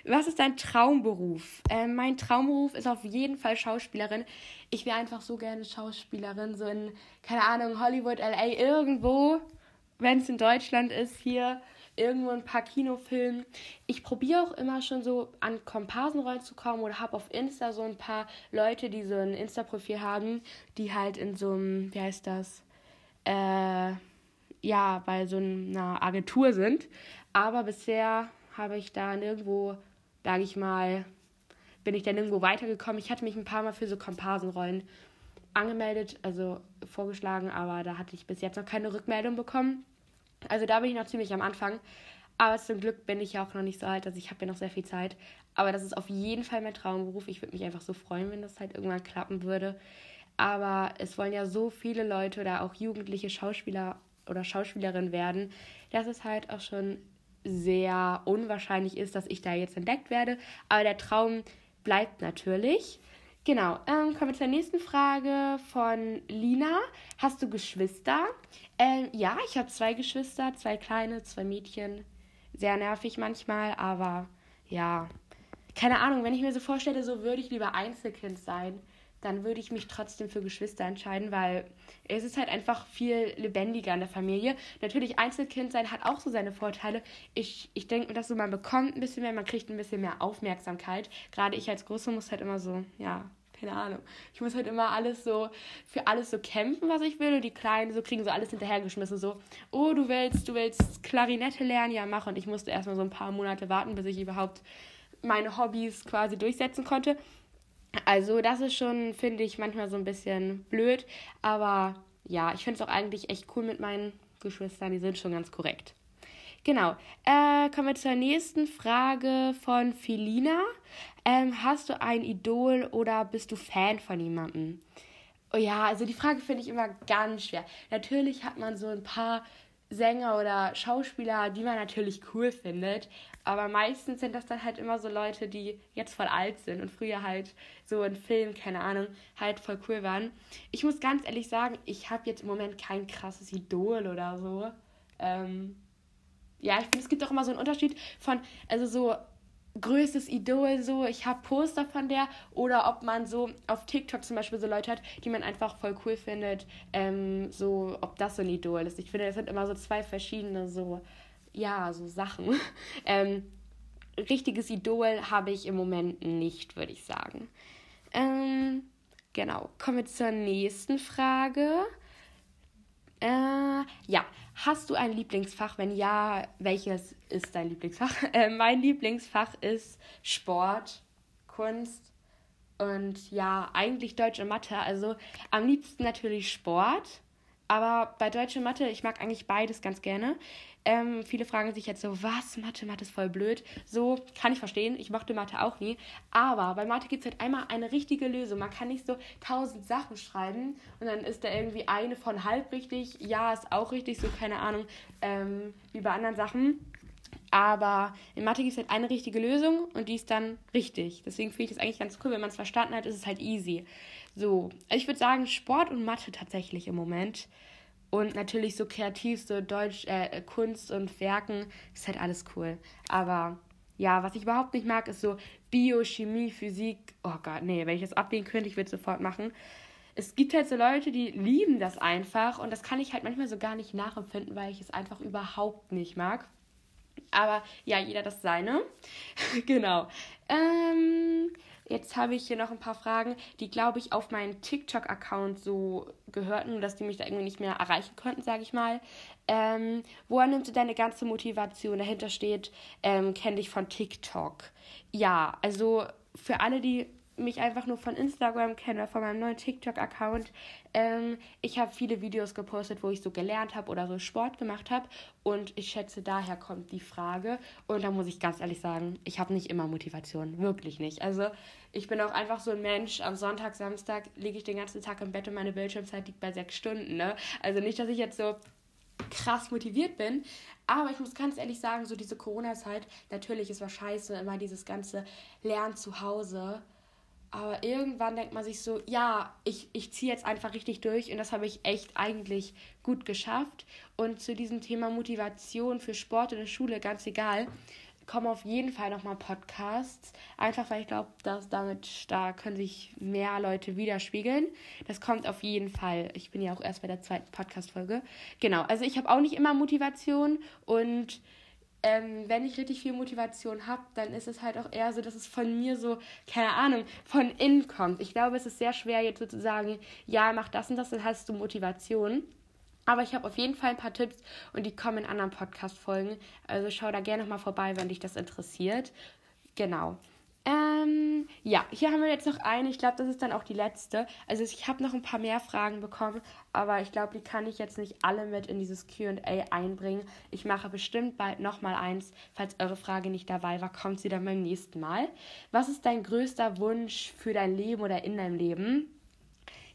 Was 0.05 0.27
ist 0.27 0.39
dein 0.39 0.57
Traumberuf? 0.57 1.63
Ähm, 1.71 1.95
mein 1.95 2.19
Traumberuf 2.19 2.75
ist 2.75 2.87
auf 2.87 3.03
jeden 3.03 3.39
Fall 3.39 3.57
Schauspielerin. 3.57 4.25
Ich 4.71 4.85
wäre 4.85 4.97
einfach 4.97 5.23
so 5.23 5.39
gerne 5.39 5.65
Schauspielerin, 5.65 6.55
so 6.55 6.67
in, 6.67 6.93
keine 7.23 7.45
Ahnung, 7.45 7.81
Hollywood, 7.81 8.19
LA, 8.19 8.49
irgendwo, 8.49 9.41
wenn 9.99 10.19
es 10.19 10.29
in 10.29 10.37
Deutschland 10.37 10.93
ist, 10.93 11.17
hier, 11.17 11.63
irgendwo 11.99 12.31
ein 12.31 12.45
paar 12.45 12.63
Kinofilmen. 12.63 13.45
Ich 13.87 14.03
probiere 14.03 14.43
auch 14.43 14.53
immer 14.53 14.81
schon 14.83 15.03
so 15.03 15.33
an 15.41 15.65
Komparsenrollen 15.65 16.41
zu 16.41 16.55
kommen 16.55 16.83
oder 16.83 17.01
habe 17.01 17.15
auf 17.15 17.33
Insta 17.33 17.73
so 17.73 17.83
ein 17.83 17.97
paar 17.97 18.27
Leute, 18.53 18.91
die 18.91 19.05
so 19.05 19.15
ein 19.15 19.35
Insta-Profil 19.35 20.01
haben, 20.01 20.43
die 20.77 20.93
halt 20.93 21.17
in 21.17 21.35
so 21.35 21.53
einem, 21.53 21.93
wie 21.95 22.01
heißt 22.01 22.27
das, 22.27 22.63
äh, 23.25 23.93
ja 24.63 25.03
bei 25.05 25.27
so 25.27 25.37
einer 25.37 26.03
Agentur 26.03 26.53
sind. 26.53 26.89
Aber 27.33 27.65
bisher 27.65 28.29
habe 28.57 28.77
ich 28.77 28.93
da 28.93 29.17
nirgendwo, 29.17 29.77
sage 30.25 30.43
ich 30.43 30.57
mal, 30.57 31.05
bin 31.85 31.95
ich 31.95 32.03
dann 32.03 32.17
nirgendwo 32.17 32.43
weitergekommen. 32.43 32.99
Ich 32.99 33.11
hatte 33.11 33.25
mich 33.25 33.37
ein 33.37 33.45
paar 33.45 33.63
Mal 33.63 33.73
für 33.73 33.87
so 33.87 33.97
Komparsenrollen 33.97 34.83
angemeldet, 35.55 36.19
also 36.23 36.61
vorgeschlagen, 36.87 37.51
aber 37.51 37.83
da 37.83 37.99
hatte 37.99 38.15
ich 38.15 38.27
bis 38.27 38.41
jetzt 38.41 38.57
noch 38.57 38.65
keine 38.65 38.93
Rückmeldung 38.93 39.37
bekommen. 39.37 39.85
Also 40.49 40.67
da 40.67 40.81
bin 40.81 40.91
ich 40.91 40.97
noch 40.97 41.07
ziemlich 41.07 41.33
am 41.33 41.43
Anfang. 41.43 41.81
Aber 42.39 42.57
zum 42.57 42.81
Glück 42.81 43.05
bin 43.05 43.21
ich 43.21 43.33
ja 43.33 43.45
auch 43.45 43.55
noch 43.55 43.63
nicht 43.63 43.81
so 43.81 43.87
alt, 43.87 44.07
also 44.07 44.17
ich 44.17 44.31
habe 44.31 44.47
ja 44.47 44.53
noch 44.53 44.59
sehr 44.59 44.71
viel 44.71 44.85
Zeit. 44.85 45.17
Aber 45.57 45.73
das 45.73 45.83
ist 45.83 45.97
auf 45.97 46.09
jeden 46.09 46.45
Fall 46.45 46.61
mein 46.61 46.75
Traumberuf. 46.75 47.27
Ich 47.27 47.43
würde 47.43 47.53
mich 47.53 47.65
einfach 47.65 47.81
so 47.81 47.93
freuen, 47.93 48.31
wenn 48.31 48.43
das 48.43 48.61
halt 48.61 48.75
irgendwann 48.77 49.03
klappen 49.03 49.43
würde. 49.43 49.75
Aber 50.37 50.95
es 50.99 51.19
wollen 51.19 51.33
ja 51.33 51.47
so 51.47 51.69
viele 51.69 52.07
Leute 52.07 52.41
oder 52.41 52.63
auch 52.63 52.75
jugendliche 52.75 53.29
Schauspieler 53.29 53.99
oder 54.29 54.45
Schauspielerin 54.45 55.11
werden, 55.11 55.51
dass 55.91 56.07
es 56.07 56.23
halt 56.23 56.51
auch 56.51 56.61
schon 56.61 56.99
sehr 57.45 58.23
unwahrscheinlich 58.25 58.97
ist, 58.97 59.17
dass 59.17 59.27
ich 59.27 59.43
da 59.43 59.55
jetzt 59.55 59.77
entdeckt 59.77 60.11
werde. 60.11 60.39
Aber 60.69 60.85
der 60.85 60.97
Traum 60.97 61.43
bleibt 61.83 62.21
natürlich. 62.21 63.01
Genau, 63.49 63.79
ähm, 63.87 64.13
kommen 64.13 64.33
wir 64.33 64.37
zur 64.37 64.47
nächsten 64.47 64.79
Frage 64.79 65.59
von 65.73 66.21
Lina. 66.29 66.81
Hast 67.17 67.41
du 67.41 67.49
Geschwister? 67.49 68.27
Ähm, 68.79 69.09
ja, 69.15 69.39
ich 69.49 69.57
habe 69.57 69.69
zwei 69.69 69.95
Geschwister, 69.95 70.53
zwei 70.55 70.77
kleine, 70.77 71.23
zwei 71.23 71.45
Mädchen. 71.45 72.05
Sehr 72.53 72.77
nervig 72.77 73.17
manchmal, 73.17 73.73
aber 73.77 74.29
ja, 74.69 75.09
keine 75.75 76.01
Ahnung, 76.01 76.25
wenn 76.25 76.35
ich 76.35 76.43
mir 76.43 76.53
so 76.53 76.61
vorstelle, 76.61 77.03
so 77.03 77.23
würde 77.23 77.41
ich 77.41 77.49
lieber 77.49 77.75
Einzelkind 77.75 78.39
sein 78.39 78.83
dann 79.21 79.45
würde 79.45 79.61
ich 79.61 79.73
mich 79.73 79.89
trotzdem 79.89 80.29
für 80.29 80.43
Geschwister 80.43 80.85
entscheiden, 80.85 81.33
weil 81.33 81.65
es 82.07 82.25
ist 82.25 82.37
halt 82.37 82.49
einfach 82.49 82.87
viel 82.87 83.33
lebendiger 83.37 83.93
in 83.95 84.01
der 84.01 84.09
Familie. 84.09 84.57
Natürlich, 84.81 85.19
Einzelkind 85.19 85.73
sein 85.73 85.91
hat 85.91 86.05
auch 86.05 86.21
so 86.21 86.31
seine 86.31 86.53
Vorteile. 86.53 87.03
Ich, 87.35 87.71
ich 87.75 87.89
denke, 87.89 88.13
dass 88.13 88.29
so 88.29 88.37
man 88.37 88.51
bekommt 88.51 88.95
ein 88.95 89.01
bisschen 89.01 89.23
mehr, 89.23 89.33
man 89.33 89.45
kriegt 89.45 89.71
ein 89.71 89.77
bisschen 89.77 90.01
mehr 90.01 90.23
Aufmerksamkeit. 90.23 91.11
Gerade 91.33 91.57
ich 91.57 91.69
als 91.69 91.85
Große 91.85 92.11
muss 92.13 92.31
halt 92.31 92.41
immer 92.41 92.61
so, 92.61 92.85
ja, 92.99 93.29
keine 93.59 93.73
Ahnung. 93.73 94.01
Ich 94.35 94.41
muss 94.41 94.55
halt 94.55 94.67
immer 94.67 94.91
alles 94.91 95.25
so, 95.25 95.49
für 95.87 96.07
alles 96.07 96.31
so 96.31 96.39
kämpfen, 96.39 96.89
was 96.89 97.03
ich 97.03 97.19
will. 97.21 97.35
Und 97.35 97.43
die 97.43 97.51
Kleinen 97.51 97.93
so 97.93 98.03
kriegen 98.03 98.25
so 98.25 98.31
alles 98.31 98.51
hinterhergeschmissen. 98.51 99.19
So, 99.19 99.41
oh, 99.71 99.93
du 99.95 100.09
willst, 100.09 100.49
du 100.49 100.55
willst 100.55 101.03
Klarinette 101.03 101.65
lernen, 101.65 101.93
ja, 101.93 102.07
mach. 102.07 102.27
Und 102.27 102.39
ich 102.39 102.47
musste 102.47 102.71
erstmal 102.71 102.97
so 102.97 103.03
ein 103.03 103.11
paar 103.11 103.33
Monate 103.33 103.69
warten, 103.69 103.95
bis 103.95 104.07
ich 104.07 104.21
überhaupt 104.21 104.63
meine 105.23 105.57
Hobbys 105.57 106.05
quasi 106.05 106.37
durchsetzen 106.37 106.85
konnte. 106.85 107.17
Also 108.05 108.41
das 108.41 108.61
ist 108.61 108.75
schon, 108.75 109.15
finde 109.15 109.43
ich, 109.43 109.59
manchmal 109.59 109.89
so 109.89 109.97
ein 109.97 110.05
bisschen 110.05 110.65
blöd. 110.65 111.07
Aber 111.43 111.95
ja, 112.25 112.53
ich 112.55 112.65
finde 112.65 112.81
es 112.81 112.87
auch 112.87 112.93
eigentlich 112.93 113.31
echt 113.31 113.47
cool 113.57 113.65
mit 113.65 113.81
meinen 113.81 114.13
Geschwistern. 114.41 114.93
Die 114.93 114.99
sind 114.99 115.19
schon 115.19 115.33
ganz 115.33 115.51
korrekt. 115.51 115.95
Genau. 116.65 116.97
Äh, 117.25 117.71
kommen 117.71 117.89
wir 117.89 117.95
zur 117.95 118.15
nächsten 118.15 118.67
Frage 118.67 119.55
von 119.63 119.93
Felina. 119.93 120.61
Ähm, 121.25 121.63
hast 121.63 121.89
du 121.89 122.01
ein 122.01 122.23
Idol 122.23 122.89
oder 122.91 123.25
bist 123.25 123.53
du 123.53 123.57
Fan 123.57 123.99
von 123.99 124.21
jemandem? 124.21 124.81
Oh 125.53 125.57
ja, 125.57 125.85
also 125.85 126.05
die 126.05 126.15
Frage 126.15 126.41
finde 126.41 126.63
ich 126.63 126.69
immer 126.69 126.89
ganz 127.07 127.47
schwer. 127.47 127.65
Natürlich 127.91 128.45
hat 128.45 128.59
man 128.59 128.77
so 128.77 128.87
ein 128.87 129.03
paar 129.03 129.45
Sänger 129.91 130.39
oder 130.39 130.75
Schauspieler, 130.75 131.49
die 131.49 131.63
man 131.63 131.77
natürlich 131.77 132.21
cool 132.35 132.53
findet. 132.53 133.09
Aber 133.45 133.69
meistens 133.69 134.21
sind 134.21 134.35
das 134.35 134.45
dann 134.45 134.63
halt 134.63 134.77
immer 134.77 134.99
so 134.99 135.09
Leute, 135.09 135.49
die 135.49 135.81
jetzt 135.95 136.15
voll 136.15 136.27
alt 136.27 136.61
sind 136.61 136.83
und 136.83 136.91
früher 136.91 137.23
halt 137.23 137.55
so 137.87 138.03
in 138.03 138.15
Filmen, 138.15 138.53
keine 138.53 138.81
Ahnung, 138.81 139.07
halt 139.41 139.61
voll 139.61 139.79
cool 139.89 140.03
waren. 140.03 140.33
Ich 140.71 140.85
muss 140.85 141.01
ganz 141.01 141.25
ehrlich 141.25 141.49
sagen, 141.49 141.79
ich 141.87 142.11
habe 142.11 142.25
jetzt 142.27 142.43
im 142.43 142.49
Moment 142.49 142.77
kein 142.77 143.07
krasses 143.07 143.51
Idol 143.53 144.07
oder 144.07 144.39
so. 144.39 144.71
Ähm, 145.19 145.77
ja, 146.61 146.79
ich 146.79 146.85
finde, 146.85 146.99
es 146.99 147.09
gibt 147.09 147.23
auch 147.25 147.31
immer 147.31 147.45
so 147.45 147.51
einen 147.51 147.61
Unterschied 147.61 147.97
von, 148.19 148.41
also 148.69 148.87
so 148.87 149.15
größtes 149.81 150.29
Idol 150.29 150.83
so, 150.83 151.05
ich 151.05 151.27
habe 151.27 151.41
Poster 151.43 151.85
von 151.85 152.09
der 152.09 152.29
oder 152.53 152.89
ob 152.89 153.03
man 153.03 153.27
so 153.27 153.51
auf 153.67 153.87
TikTok 153.87 154.25
zum 154.25 154.37
Beispiel 154.37 154.59
so 154.59 154.67
Leute 154.67 154.93
hat, 154.93 155.03
die 155.25 155.31
man 155.31 155.43
einfach 155.43 155.77
voll 155.77 155.97
cool 156.05 156.17
findet, 156.17 156.67
ähm, 156.93 157.51
so 157.53 157.99
ob 158.01 158.17
das 158.19 158.37
so 158.37 158.43
ein 158.43 158.49
Idol 158.49 158.83
ist. 158.83 158.99
Ich 158.99 159.11
finde, 159.11 159.27
das 159.27 159.35
sind 159.35 159.49
immer 159.49 159.67
so 159.67 159.75
zwei 159.75 160.03
verschiedene 160.03 160.69
so, 160.69 161.01
ja, 161.53 161.93
so 161.93 162.07
Sachen. 162.07 162.59
ähm, 163.05 163.45
richtiges 164.17 164.71
Idol 164.71 165.21
habe 165.31 165.51
ich 165.51 165.67
im 165.67 165.77
Moment 165.77 166.25
nicht, 166.25 166.77
würde 166.77 166.93
ich 166.93 167.05
sagen. 167.05 167.49
Ähm, 168.13 168.83
genau, 169.33 169.71
kommen 169.79 169.99
wir 169.99 170.07
zur 170.07 170.31
nächsten 170.31 170.99
Frage. 170.99 171.87
Äh, 173.21 173.83
ja, 174.07 174.25
hast 174.65 174.91
du 174.91 174.95
ein 174.95 175.13
Lieblingsfach? 175.13 175.79
Wenn 175.79 175.95
ja, 175.95 176.47
welches 176.59 177.15
ist 177.29 177.55
dein 177.55 177.69
Lieblingsfach? 177.69 178.15
Äh, 178.33 178.51
mein 178.51 178.81
Lieblingsfach 178.81 179.55
ist 179.61 179.99
Sport, 180.23 181.03
Kunst 181.47 182.13
und 182.79 183.31
ja, 183.31 183.71
eigentlich 183.73 184.17
Deutsch 184.17 184.41
und 184.41 184.49
Mathe. 184.49 184.77
Also 184.77 185.17
am 185.51 185.67
liebsten 185.67 186.03
natürlich 186.03 186.53
Sport. 186.53 187.21
Aber 187.69 188.15
bei 188.19 188.31
Deutsch 188.31 188.57
und 188.57 188.63
Mathe, 188.63 188.89
ich 188.89 189.03
mag 189.03 189.21
eigentlich 189.21 189.47
beides 189.47 189.83
ganz 189.83 190.01
gerne. 190.01 190.37
Ähm, 190.85 191.25
viele 191.25 191.45
fragen 191.45 191.75
sich 191.75 191.87
jetzt 191.87 192.01
so, 192.01 192.23
was? 192.23 192.57
Mathe, 192.57 192.87
Mathe 192.87 193.03
ist 193.03 193.11
voll 193.11 193.29
blöd. 193.29 193.63
So 193.85 194.19
kann 194.41 194.53
ich 194.53 194.59
verstehen. 194.59 194.97
Ich 194.99 195.11
mochte 195.11 195.35
Mathe 195.35 195.61
auch 195.63 195.81
nie. 195.81 195.99
Aber 196.31 196.75
bei 196.75 196.87
Mathe 196.87 197.09
gibt 197.09 197.25
es 197.25 197.31
halt 197.31 197.41
einmal 197.41 197.65
eine 197.69 197.93
richtige 197.93 198.27
Lösung. 198.27 198.59
Man 198.59 198.71
kann 198.71 198.89
nicht 198.89 199.07
so 199.07 199.17
tausend 199.41 199.87
Sachen 199.87 200.17
schreiben 200.17 200.77
und 201.01 201.07
dann 201.07 201.21
ist 201.21 201.45
da 201.45 201.53
irgendwie 201.53 201.87
eine 201.89 202.17
von 202.17 202.45
halb 202.45 202.73
richtig. 202.73 203.21
Ja, 203.21 203.53
ist 203.53 203.71
auch 203.71 203.93
richtig. 203.93 204.19
So, 204.19 204.29
keine 204.39 204.61
Ahnung, 204.61 204.87
ähm, 205.21 205.75
wie 205.93 206.01
bei 206.01 206.11
anderen 206.11 206.37
Sachen. 206.37 206.81
Aber 207.51 208.15
in 208.35 208.45
Mathe 208.45 208.63
gibt 208.63 208.73
es 208.73 208.79
halt 208.79 208.91
eine 208.91 209.09
richtige 209.11 209.39
Lösung 209.39 209.89
und 209.95 210.09
die 210.09 210.15
ist 210.15 210.31
dann 210.31 210.59
richtig. 210.75 211.23
Deswegen 211.25 211.51
finde 211.51 211.65
ich 211.65 211.71
das 211.71 211.79
eigentlich 211.79 211.99
ganz 211.99 212.19
cool. 212.25 212.31
Wenn 212.31 212.41
man 212.41 212.51
es 212.51 212.57
verstanden 212.57 212.95
hat, 212.95 213.07
ist 213.07 213.15
es 213.15 213.27
halt 213.27 213.41
easy. 213.41 213.85
So, 214.37 214.71
ich 214.91 215.07
würde 215.07 215.19
sagen, 215.19 215.47
Sport 215.47 215.91
und 215.91 216.05
Mathe 216.05 216.31
tatsächlich 216.31 216.89
im 216.89 216.95
Moment. 216.95 217.49
Und 218.11 218.35
natürlich 218.35 218.77
so 218.77 218.87
kreativ, 218.87 219.43
so 219.43 219.61
Deutsch, 219.61 220.07
äh, 220.07 220.41
Kunst 220.43 220.91
und 220.91 221.21
Werken, 221.21 221.67
ist 221.95 222.07
halt 222.07 222.21
alles 222.21 222.45
cool. 222.57 222.79
Aber 223.09 223.59
ja, 223.99 224.23
was 224.23 224.35
ich 224.35 224.43
überhaupt 224.43 224.73
nicht 224.75 224.87
mag, 224.87 225.09
ist 225.09 225.21
so 225.21 225.37
Biochemie, 225.71 226.51
Physik. 226.51 226.99
Oh 227.23 227.35
Gott, 227.43 227.63
nee, 227.63 227.85
wenn 227.85 227.97
ich 227.97 228.03
das 228.03 228.15
ablehnen 228.15 228.47
könnte, 228.47 228.69
ich 228.69 228.77
würde 228.77 228.87
es 228.87 228.93
sofort 228.93 229.21
machen. 229.21 229.53
Es 230.15 230.35
gibt 230.35 230.55
halt 230.55 230.69
so 230.69 230.77
Leute, 230.77 231.13
die 231.13 231.31
lieben 231.31 231.79
das 231.79 231.99
einfach 231.99 232.59
und 232.59 232.71
das 232.71 232.83
kann 232.83 232.99
ich 232.99 233.13
halt 233.13 233.25
manchmal 233.25 233.49
so 233.49 233.59
gar 233.59 233.75
nicht 233.75 233.95
nachempfinden, 233.95 234.57
weil 234.57 234.71
ich 234.71 234.81
es 234.81 234.91
einfach 234.91 235.21
überhaupt 235.21 235.93
nicht 235.93 236.17
mag. 236.17 236.49
Aber 237.31 237.63
ja, 237.85 237.99
jeder 237.99 238.23
das 238.23 238.41
seine. 238.41 238.83
genau. 239.67 240.09
Ähm, 240.49 241.51
Jetzt 241.89 242.17
habe 242.17 242.35
ich 242.35 242.47
hier 242.47 242.57
noch 242.57 242.71
ein 242.71 242.79
paar 242.79 242.95
Fragen, 242.95 243.37
die, 243.61 243.71
glaube 243.71 243.99
ich, 243.99 244.13
auf 244.13 244.31
meinen 244.31 244.61
TikTok-Account 244.61 245.59
so 245.59 246.07
gehörten, 246.31 246.81
dass 246.81 246.97
die 246.97 247.05
mich 247.05 247.17
da 247.17 247.25
irgendwie 247.25 247.45
nicht 247.45 247.61
mehr 247.61 247.75
erreichen 247.75 248.15
konnten, 248.17 248.43
sage 248.43 248.63
ich 248.63 248.73
mal. 248.73 249.01
Ähm, 249.47 250.03
woher 250.29 250.47
nimmst 250.47 250.69
du 250.69 250.73
deine 250.73 250.95
ganze 250.95 251.25
Motivation? 251.25 251.99
Dahinter 251.99 252.29
steht, 252.29 252.71
ähm, 253.03 253.33
kenn 253.33 253.57
dich 253.57 253.71
von 253.71 253.89
TikTok. 253.89 254.65
Ja, 255.13 255.57
also 255.63 256.05
für 256.35 256.61
alle, 256.61 256.81
die 256.81 257.07
mich 257.39 257.61
einfach 257.61 257.87
nur 257.87 257.97
von 257.97 258.17
Instagram 258.17 258.77
kenne, 258.77 259.07
von 259.07 259.21
meinem 259.21 259.41
neuen 259.41 259.57
TikTok-Account. 259.57 260.53
Ähm, 260.95 261.39
ich 261.61 261.79
habe 261.79 261.93
viele 261.93 262.21
Videos 262.21 262.55
gepostet, 262.55 263.03
wo 263.03 263.11
ich 263.11 263.23
so 263.23 263.31
gelernt 263.31 263.75
habe 263.75 263.91
oder 263.91 264.07
so 264.07 264.19
Sport 264.19 264.59
gemacht 264.59 264.91
habe. 264.91 265.09
Und 265.43 265.73
ich 265.77 265.89
schätze, 265.89 266.23
daher 266.23 266.57
kommt 266.57 266.93
die 266.93 267.01
Frage. 267.01 267.59
Und 267.87 268.05
da 268.05 268.11
muss 268.11 268.27
ich 268.27 268.41
ganz 268.41 268.61
ehrlich 268.61 268.81
sagen, 268.81 269.19
ich 269.25 269.39
habe 269.39 269.53
nicht 269.53 269.71
immer 269.71 269.87
Motivation. 269.87 270.59
Wirklich 270.59 271.01
nicht. 271.01 271.23
Also 271.23 271.49
ich 271.93 272.09
bin 272.09 272.21
auch 272.21 272.33
einfach 272.33 272.61
so 272.61 272.73
ein 272.73 272.83
Mensch. 272.83 273.21
Am 273.21 273.37
Sonntag, 273.37 273.77
Samstag 273.77 274.25
liege 274.37 274.59
ich 274.59 274.65
den 274.65 274.77
ganzen 274.77 275.03
Tag 275.03 275.21
im 275.21 275.33
Bett 275.33 275.49
und 275.49 275.55
meine 275.55 275.73
Bildschirmzeit 275.73 276.27
liegt 276.27 276.41
bei 276.41 276.53
sechs 276.53 276.77
Stunden. 276.77 277.17
Ne? 277.17 277.37
Also 277.63 277.81
nicht, 277.81 277.99
dass 277.99 278.09
ich 278.09 278.19
jetzt 278.19 278.37
so 278.37 278.57
krass 279.31 279.71
motiviert 279.71 280.17
bin. 280.17 280.45
Aber 280.87 281.11
ich 281.11 281.21
muss 281.21 281.35
ganz 281.35 281.59
ehrlich 281.59 281.81
sagen, 281.81 282.07
so 282.07 282.17
diese 282.17 282.37
Corona-Zeit, 282.37 283.07
natürlich 283.31 283.71
ist 283.71 283.81
was 283.81 283.93
scheiße, 283.93 284.35
immer 284.35 284.57
dieses 284.59 284.85
ganze 284.85 285.25
Lernen 285.63 285.97
zu 285.97 286.21
Hause. 286.21 286.83
Aber 287.51 287.83
irgendwann 287.83 288.37
denkt 288.37 288.53
man 288.53 288.65
sich 288.65 288.83
so, 288.83 289.01
ja, 289.07 289.55
ich, 289.65 289.89
ich 289.93 290.13
ziehe 290.13 290.31
jetzt 290.31 290.45
einfach 290.45 290.75
richtig 290.75 291.01
durch 291.01 291.31
und 291.31 291.39
das 291.39 291.53
habe 291.53 291.67
ich 291.67 291.81
echt 291.83 292.11
eigentlich 292.15 292.75
gut 293.03 293.25
geschafft. 293.25 293.87
Und 294.17 294.41
zu 294.41 294.55
diesem 294.55 294.81
Thema 294.81 295.09
Motivation 295.09 296.01
für 296.01 296.15
Sport 296.15 296.53
in 296.53 296.59
der 296.59 296.67
Schule, 296.67 297.01
ganz 297.01 297.27
egal, 297.27 297.67
kommen 298.29 298.47
auf 298.47 298.65
jeden 298.65 298.93
Fall 298.93 299.11
nochmal 299.11 299.37
Podcasts. 299.37 300.33
Einfach 300.57 300.89
weil 300.91 301.01
ich 301.01 301.07
glaube, 301.09 301.31
dass 301.43 301.69
damit, 301.69 302.27
da 302.29 302.53
können 302.53 302.77
sich 302.77 303.15
mehr 303.19 303.59
Leute 303.59 303.97
widerspiegeln. 303.97 304.67
Das 305.07 305.21
kommt 305.21 305.49
auf 305.49 305.63
jeden 305.63 305.89
Fall. 305.89 306.29
Ich 306.35 306.51
bin 306.51 306.63
ja 306.63 306.75
auch 306.75 306.83
erst 306.83 307.03
bei 307.03 307.09
der 307.09 307.23
zweiten 307.23 307.51
Podcast-Folge. 307.51 308.23
Genau, 308.61 308.83
also 308.83 309.05
ich 309.05 309.17
habe 309.19 309.31
auch 309.31 309.41
nicht 309.41 309.55
immer 309.55 309.75
Motivation 309.75 310.59
und 310.85 311.41
ähm, 312.03 312.49
wenn 312.49 312.65
ich 312.65 312.79
richtig 312.79 313.01
viel 313.01 313.13
Motivation 313.13 313.87
habe, 313.87 314.03
dann 314.15 314.33
ist 314.33 314.47
es 314.49 314.63
halt 314.63 314.79
auch 314.79 314.93
eher 314.93 315.13
so, 315.13 315.21
dass 315.21 315.35
es 315.35 315.47
von 315.47 315.79
mir 315.81 315.97
so, 315.97 316.19
keine 316.47 316.71
Ahnung, 316.75 317.05
von 317.25 317.51
innen 317.59 317.89
kommt. 317.89 318.21
Ich 318.21 318.33
glaube, 318.33 318.57
es 318.57 318.67
ist 318.67 318.79
sehr 318.79 318.93
schwer 318.93 319.23
jetzt 319.23 319.41
sozusagen, 319.41 319.99
ja, 320.27 320.53
mach 320.53 320.69
das 320.69 320.91
und 320.91 320.97
das, 320.97 321.11
dann 321.11 321.25
hast 321.25 321.49
du 321.49 321.53
Motivation. 321.53 322.43
Aber 323.05 323.23
ich 323.23 323.35
habe 323.35 323.47
auf 323.47 323.57
jeden 323.57 323.75
Fall 323.75 323.91
ein 323.91 323.97
paar 323.97 324.13
Tipps 324.13 324.37
und 324.75 324.85
die 324.85 324.95
kommen 324.95 325.19
in 325.19 325.27
anderen 325.27 325.51
Podcast-Folgen. 325.51 326.37
Also 326.67 326.91
schau 326.91 327.11
da 327.11 327.21
gerne 327.21 327.43
nochmal 327.43 327.59
vorbei, 327.59 327.97
wenn 327.97 328.09
dich 328.09 328.21
das 328.21 328.37
interessiert. 328.37 329.13
Genau. 329.77 330.19
Ähm, 330.69 331.49
ja, 331.63 331.87
hier 331.91 332.13
haben 332.13 332.21
wir 332.21 332.29
jetzt 332.29 332.47
noch 332.47 332.59
eine. 332.59 332.91
Ich 332.91 332.99
glaube, 332.99 333.17
das 333.17 333.27
ist 333.27 333.41
dann 333.41 333.53
auch 333.53 333.65
die 333.65 333.73
letzte. 333.73 334.27
Also 334.47 334.63
ich 334.63 334.87
habe 334.87 335.03
noch 335.03 335.15
ein 335.15 335.23
paar 335.23 335.41
mehr 335.41 335.61
Fragen 335.61 336.03
bekommen, 336.03 336.43
aber 336.75 337.01
ich 337.01 337.11
glaube, 337.11 337.33
die 337.33 337.43
kann 337.43 337.67
ich 337.67 337.79
jetzt 337.79 337.97
nicht 337.97 338.17
alle 338.21 338.45
mit 338.45 338.67
in 338.67 338.79
dieses 338.79 339.07
QA 339.07 339.65
einbringen. 339.71 340.21
Ich 340.51 340.67
mache 340.67 340.91
bestimmt 340.91 341.39
bald 341.39 341.61
nochmal 341.61 341.95
eins. 341.95 342.35
Falls 342.53 342.77
eure 342.79 342.97
Frage 342.97 343.31
nicht 343.31 343.49
dabei 343.49 343.81
war, 343.81 343.91
kommt 343.91 344.21
sie 344.21 344.29
dann 344.29 344.45
beim 344.45 344.63
nächsten 344.63 345.01
Mal. 345.01 345.31
Was 345.73 345.89
ist 345.89 346.05
dein 346.05 346.23
größter 346.23 346.77
Wunsch 346.77 347.33
für 347.39 347.55
dein 347.55 347.75
Leben 347.75 348.03
oder 348.03 348.25
in 348.25 348.37
deinem 348.37 348.57
Leben? 348.57 349.07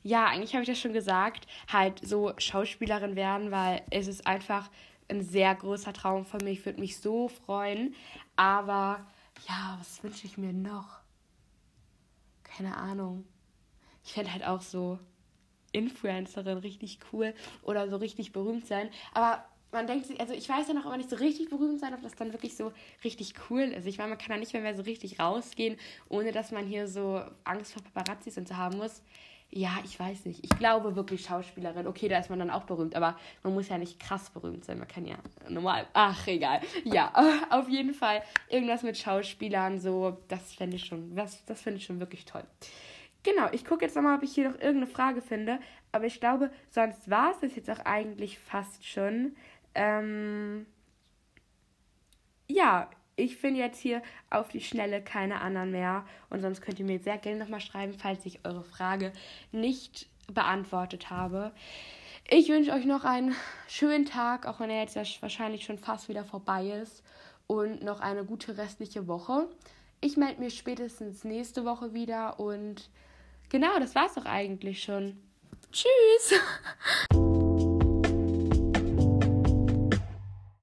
Ja, 0.01 0.25
eigentlich 0.25 0.53
habe 0.53 0.63
ich 0.63 0.70
das 0.70 0.80
schon 0.80 0.94
gesagt. 0.94 1.46
Halt 1.72 2.03
so 2.03 2.34
Schauspielerin 2.39 3.15
werden, 3.15 3.51
weil 3.51 3.84
es 3.92 4.08
ist 4.08 4.25
einfach 4.25 4.72
ein 5.08 5.22
sehr 5.22 5.53
großer 5.53 5.94
Traum 5.94 6.25
von 6.25 6.44
mir. 6.44 6.50
Ich 6.50 6.65
würde 6.65 6.80
mich 6.80 6.98
so 6.98 7.27
freuen. 7.27 7.94
Aber 8.36 9.06
ja, 9.47 9.77
was 9.79 10.03
wünsche 10.03 10.25
ich 10.25 10.38
mir 10.38 10.53
noch? 10.53 11.00
Keine 12.43 12.77
Ahnung. 12.77 13.25
Ich 14.03 14.13
fände 14.13 14.31
halt 14.31 14.45
auch 14.45 14.62
so 14.62 15.00
Influencerin 15.71 16.59
richtig 16.59 17.00
cool 17.12 17.33
oder 17.63 17.89
so 17.89 17.97
richtig 17.97 18.31
berühmt 18.31 18.67
sein. 18.67 18.89
Aber 19.13 19.45
man 19.71 19.88
denkt 19.88 20.05
sich, 20.05 20.19
also 20.19 20.33
ich 20.33 20.47
weiß 20.47 20.67
ja 20.67 20.73
noch 20.73 20.85
immer 20.85 20.97
nicht 20.97 21.09
so 21.09 21.15
richtig 21.15 21.50
berühmt 21.50 21.79
sein, 21.79 21.93
ob 21.93 22.01
das 22.01 22.15
dann 22.15 22.31
wirklich 22.31 22.55
so 22.55 22.71
richtig 23.03 23.33
cool 23.50 23.62
ist. 23.62 23.88
Ich 23.88 23.97
meine, 23.97 24.09
man 24.09 24.19
kann 24.19 24.29
da 24.29 24.38
nicht 24.38 24.53
mehr, 24.53 24.62
mehr 24.62 24.75
so 24.75 24.83
richtig 24.83 25.19
rausgehen, 25.19 25.77
ohne 26.09 26.31
dass 26.31 26.51
man 26.51 26.67
hier 26.67 26.88
so 26.88 27.23
Angst 27.43 27.73
vor 27.73 27.81
Paparazzis 27.81 28.38
und 28.38 28.47
so 28.47 28.55
haben 28.55 28.77
muss. 28.77 29.01
Ja, 29.55 29.77
ich 29.83 30.00
weiß 30.00 30.25
nicht. 30.25 30.43
Ich 30.43 30.50
glaube 30.57 30.95
wirklich 30.95 31.25
Schauspielerin. 31.25 31.86
Okay, 31.86 32.07
da 32.07 32.17
ist 32.17 32.31
man 32.31 32.39
dann 32.39 32.50
auch 32.50 32.63
berühmt, 32.63 32.95
aber 32.95 33.15
man 33.43 33.53
muss 33.53 33.69
ja 33.69 33.77
nicht 33.77 34.00
krass 34.00 34.31
berühmt 34.31 34.65
sein. 34.65 34.79
Man 34.79 34.88
kann 34.88 35.05
ja 35.05 35.15
normal. 35.48 35.86
Ach, 35.93 36.25
egal. 36.25 36.62
Ja, 36.83 37.13
auf 37.51 37.69
jeden 37.69 37.93
Fall 37.93 38.24
irgendwas 38.50 38.81
mit 38.81 38.98
Schauspielern, 38.98 39.79
so, 39.79 40.17
das 40.27 40.55
fände 40.55 40.77
ich 40.77 40.86
schon, 40.86 41.15
das, 41.15 41.45
das 41.45 41.62
finde 41.62 41.77
ich 41.77 41.86
schon 41.86 42.00
wirklich 42.00 42.25
toll. 42.25 42.43
Genau, 43.22 43.48
ich 43.51 43.63
gucke 43.63 43.86
jetzt 43.86 43.95
nochmal, 43.95 44.17
ob 44.17 44.24
ich 44.24 44.33
hier 44.33 44.50
noch 44.50 44.55
irgendeine 44.55 44.88
Frage 44.88 45.22
finde. 45.22 45.60
Aber 45.91 46.05
ich 46.05 46.19
glaube, 46.19 46.50
sonst 46.72 47.07
war 47.12 47.29
es 47.29 47.39
das 47.39 47.55
jetzt 47.55 47.69
auch 47.69 47.86
eigentlich 47.86 48.39
fast 48.39 48.83
schon. 48.88 49.36
Ähm, 49.75 50.65
ja, 52.48 52.89
ich 53.15 53.38
finde 53.38 53.60
jetzt 53.60 53.79
hier 53.79 54.01
auf 54.29 54.50
die 54.50 54.62
Schnelle 54.62 55.01
keine 55.01 55.41
anderen 55.41 55.72
mehr. 55.72 56.05
Und 56.29 56.41
sonst 56.41 56.62
könnt 56.62 56.79
ihr 56.79 56.86
mir 56.86 57.00
sehr 57.00 57.17
gerne 57.17 57.39
nochmal 57.39 57.62
schreiben, 57.62 57.93
falls 57.93 58.25
ich 58.25 58.46
eure 58.46 58.63
Frage 58.63 59.13
nicht 59.51 60.08
beantwortet 60.34 61.10
habe. 61.10 61.51
Ich 62.29 62.50
wünsche 62.50 62.72
euch 62.72 62.86
noch 62.86 63.03
einen 63.03 63.36
schönen 63.67 64.05
Tag, 64.05 64.48
auch 64.48 64.60
wenn 64.60 64.70
er 64.70 64.82
jetzt 64.82 64.96
wahrscheinlich 65.22 65.65
schon 65.65 65.77
fast 65.77 66.10
wieder 66.10 66.24
vorbei 66.24 66.82
ist. 66.82 67.03
Und 67.48 67.84
noch 67.84 68.00
eine 68.00 68.24
gute 68.24 68.58
restliche 68.58 69.08
Woche. 69.08 69.50
Ich 70.00 70.17
melde 70.17 70.41
mich 70.41 70.58
spätestens 70.58 71.24
nächste 71.24 71.65
Woche 71.65 71.93
wieder. 71.93 72.39
Und 72.39 72.89
genau, 73.50 73.77
das 73.79 73.96
war's 73.96 74.15
doch 74.15 74.25
eigentlich 74.25 74.82
schon. 74.82 75.17
Tschüss! 75.72 76.39